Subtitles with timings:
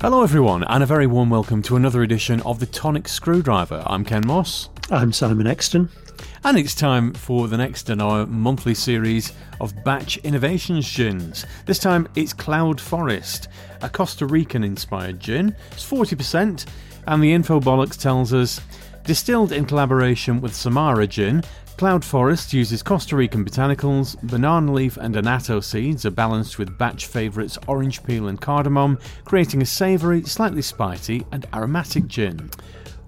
[0.00, 3.82] Hello, everyone, and a very warm welcome to another edition of the Tonic Screwdriver.
[3.84, 5.88] I'm Ken Moss, I'm Simon Exton.
[6.44, 11.44] and it's time for the next in our monthly series of Batch Innovations gins.
[11.66, 13.48] This time it's Cloud Forest,
[13.82, 15.56] a Costa Rican inspired gin.
[15.72, 16.66] It's 40%,
[17.08, 18.60] and the info bollocks tells us
[19.08, 21.42] distilled in collaboration with Samara Gin.
[21.78, 27.06] Cloud Forest uses Costa Rican botanicals, banana leaf and annatto seeds are balanced with batch
[27.06, 32.50] favourites orange peel and cardamom, creating a savoury, slightly spicy, and aromatic gin.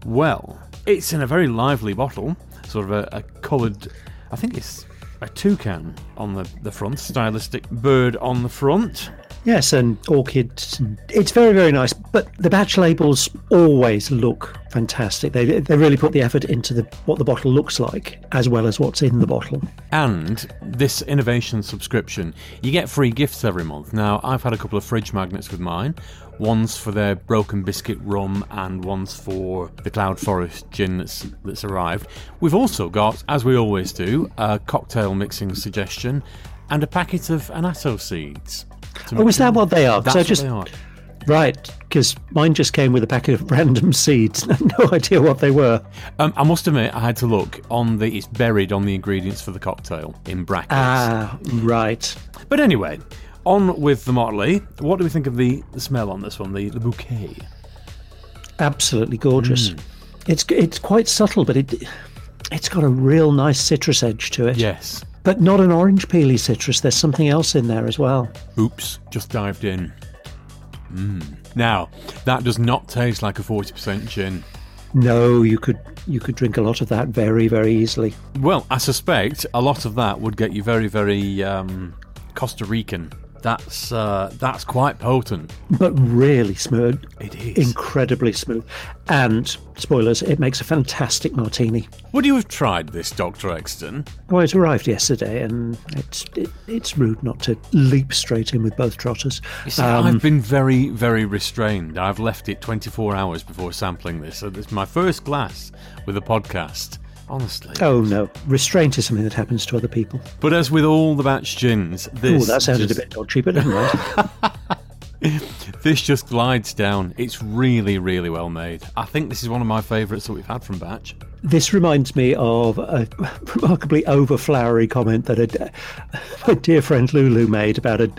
[0.06, 2.34] Well, it's in a very lively bottle,
[2.66, 3.88] sort of a, a coloured,
[4.32, 4.86] I think it's
[5.20, 9.10] a toucan on the, the front, stylistic bird on the front.
[9.44, 10.80] Yes, and orchids.
[11.08, 11.92] It's very, very nice.
[11.92, 15.32] But the batch labels always look fantastic.
[15.32, 18.66] They, they really put the effort into the, what the bottle looks like as well
[18.66, 19.62] as what's in the bottle.
[19.92, 23.92] And this innovation subscription, you get free gifts every month.
[23.92, 25.94] Now, I've had a couple of fridge magnets with mine.
[26.38, 31.64] One's for their broken biscuit rum, and one's for the Cloud Forest gin that's, that's
[31.64, 32.06] arrived.
[32.40, 36.22] We've also got, as we always do, a cocktail mixing suggestion
[36.70, 38.64] and a packet of annatto seeds.
[39.12, 40.00] Oh, is that what they are?
[40.02, 40.78] That's I just, what they are.
[41.26, 44.46] Right, because mine just came with a packet of random seeds.
[44.78, 45.84] no idea what they were.
[46.18, 48.06] Um, I must admit, I had to look on the.
[48.06, 50.72] It's buried on the ingredients for the cocktail in brackets.
[50.72, 52.14] Ah, right.
[52.48, 52.98] But anyway,
[53.44, 54.58] on with the Motley.
[54.78, 56.52] What do we think of the, the smell on this one?
[56.52, 57.36] The, the bouquet.
[58.58, 59.70] Absolutely gorgeous.
[59.70, 59.78] Hmm.
[60.26, 61.82] It's it's quite subtle, but it
[62.52, 64.58] it's got a real nice citrus edge to it.
[64.58, 65.04] Yes.
[65.22, 66.80] But not an orange peely citrus.
[66.80, 68.30] There's something else in there as well.
[68.58, 69.92] Oops, just dived in.
[70.92, 71.36] Mm.
[71.54, 71.88] Now,
[72.24, 74.42] that does not taste like a 40% gin.
[74.94, 78.14] No, you could you could drink a lot of that very very easily.
[78.40, 81.94] Well, I suspect a lot of that would get you very, very um,
[82.34, 83.12] Costa Rican.
[83.42, 85.52] That's uh, that's quite potent.
[85.78, 87.02] but really smooth.
[87.20, 87.68] It is.
[87.68, 88.64] Incredibly smooth.
[89.08, 91.88] And, spoilers, it makes a fantastic martini.
[92.12, 93.50] Would you have tried this, Dr.
[93.50, 94.04] Exton?
[94.28, 98.76] Well, it arrived yesterday, and it's it, it's rude not to leap straight in with
[98.76, 99.40] both trotters.
[99.68, 101.98] See, Um, I've been very, very restrained.
[101.98, 104.38] I've left it 24 hours before sampling this.
[104.38, 105.72] So it's my first glass
[106.06, 106.98] with a podcast.
[107.30, 107.74] Honestly.
[107.80, 108.28] oh, no.
[108.46, 110.20] Restraint is something that happens to other people.
[110.40, 113.54] But as with all the batch gins, Oh, that sounded just, a bit dodgy, but
[113.54, 114.52] never mind.
[115.82, 117.14] this just glides down.
[117.16, 118.82] It's really, really well made.
[118.96, 121.14] I think this is one of my favourites that we've had from Batch.
[121.42, 123.06] This reminds me of a
[123.54, 125.70] remarkably over-flowery comment that a,
[126.46, 128.10] my dear friend Lulu made about a,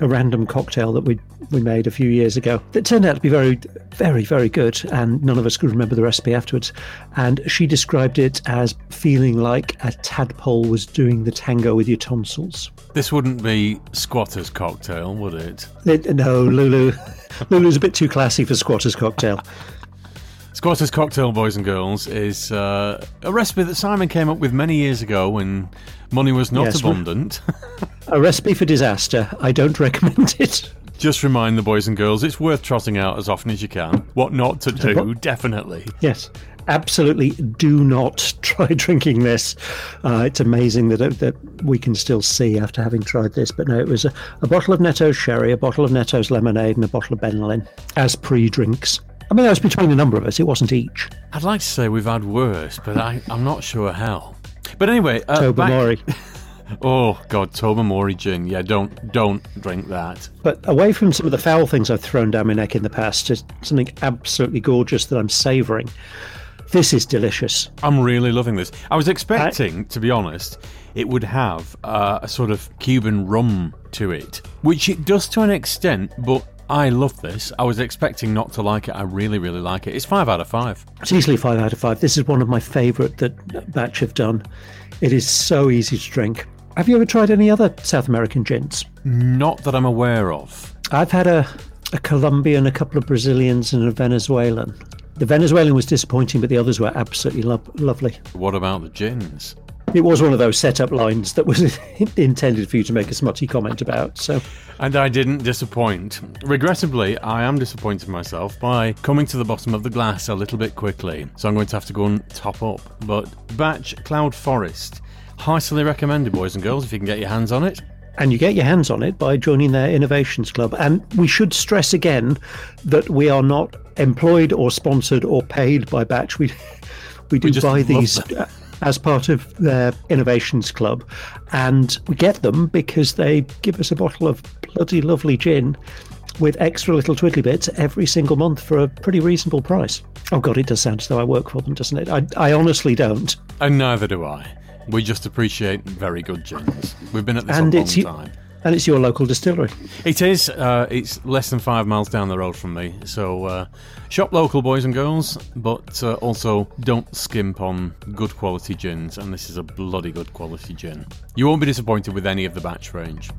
[0.00, 1.18] a random cocktail that we
[1.50, 3.58] we made a few years ago that turned out to be very,
[3.94, 6.72] very, very good, and none of us could remember the recipe afterwards.
[7.16, 11.96] And she described it as feeling like a tadpole was doing the tango with your
[11.96, 12.70] tonsils.
[12.92, 15.66] This wouldn't be squatter's cocktail, would it?
[15.86, 16.92] It- no, Lulu,
[17.50, 19.40] Lulu's a bit too classy for squatter's cocktail.
[20.58, 24.74] Squatter's cocktail, boys and girls, is uh, a recipe that Simon came up with many
[24.74, 25.68] years ago when
[26.10, 27.40] money was not Yes, abundant.
[28.08, 29.30] A recipe for disaster.
[29.38, 30.68] I don't recommend it.
[30.98, 33.98] Just remind the boys and girls it's worth trotting out as often as you can.
[34.14, 35.86] What not to do, definitely.
[36.00, 36.28] Yes,
[36.66, 37.30] absolutely.
[37.30, 39.54] Do not try drinking this.
[40.02, 43.52] Uh, it's amazing that that we can still see after having tried this.
[43.52, 46.74] But no, it was a, a bottle of Netto's sherry, a bottle of Netto's lemonade,
[46.74, 47.64] and a bottle of Benylin
[47.94, 48.98] as pre-drinks.
[49.30, 50.40] I mean, that was between a number of us.
[50.40, 51.08] It wasn't each.
[51.32, 54.34] I'd like to say we've had worse, but I, I'm not sure how.
[54.78, 55.98] But anyway, uh, back-.
[56.82, 58.46] Oh God, Tobermory gin.
[58.46, 60.28] Yeah, don't don't drink that.
[60.42, 62.90] But away from some of the foul things I've thrown down my neck in the
[62.90, 65.88] past, to something absolutely gorgeous that I'm savouring.
[66.70, 67.70] This is delicious.
[67.82, 68.70] I'm really loving this.
[68.90, 70.58] I was expecting, to be honest,
[70.94, 75.40] it would have uh, a sort of Cuban rum to it, which it does to
[75.40, 77.52] an extent, but I love this.
[77.58, 78.92] I was expecting not to like it.
[78.92, 79.94] I really, really like it.
[79.94, 80.84] It's five out of five.
[81.00, 82.00] It's easily five out of five.
[82.00, 84.42] This is one of my favourite that Batch have done.
[85.00, 86.46] It is so easy to drink.
[86.76, 88.84] Have you ever tried any other South American gins?
[89.04, 90.74] Not that I'm aware of.
[90.92, 91.48] I've had a,
[91.92, 94.78] a Colombian, a couple of Brazilians, and a Venezuelan.
[95.16, 98.16] The Venezuelan was disappointing, but the others were absolutely lo- lovely.
[98.34, 99.56] What about the gins?
[99.94, 101.78] It was one of those set-up lines that was
[102.16, 104.18] intended for you to make a smutty comment about.
[104.18, 104.40] So,
[104.78, 106.20] And I didn't disappoint.
[106.44, 110.58] Regrettably, I am disappointing myself by coming to the bottom of the glass a little
[110.58, 112.80] bit quickly, so I'm going to have to go and top up.
[113.06, 115.00] But Batch Cloud Forest,
[115.38, 117.80] heartily recommended, boys and girls, if you can get your hands on it.
[118.18, 120.74] and you get your hands on it by joining their innovations club.
[120.78, 122.36] And we should stress again
[122.84, 126.38] that we are not employed or sponsored or paid by Batch.
[126.38, 126.52] We
[127.30, 128.48] we do just buy these uh,
[128.82, 131.04] as part of their innovations club,
[131.52, 135.76] and we get them because they give us a bottle of bloody lovely gin.
[136.40, 140.02] with extra little twiddly bits every single month for a pretty reasonable price.
[140.30, 142.08] Oh God, it does sound as though I work for them, doesn't it?
[142.08, 143.34] I, I honestly don't.
[143.60, 144.46] And neither do I.
[144.88, 146.94] We just appreciate very good gins.
[147.12, 148.32] We've been at this And a long time.
[148.64, 149.70] And it's your local distillery.
[150.04, 150.48] It is.
[150.48, 152.94] Uh, it's less than five miles down the road from me.
[153.04, 153.66] So uh,
[154.08, 159.16] shop local, boys and girls, but uh, also don't skimp on good quality gins.
[159.16, 161.06] And this is a bloody good quality gin.
[161.36, 163.30] You won't be disappointed with any of the batch range.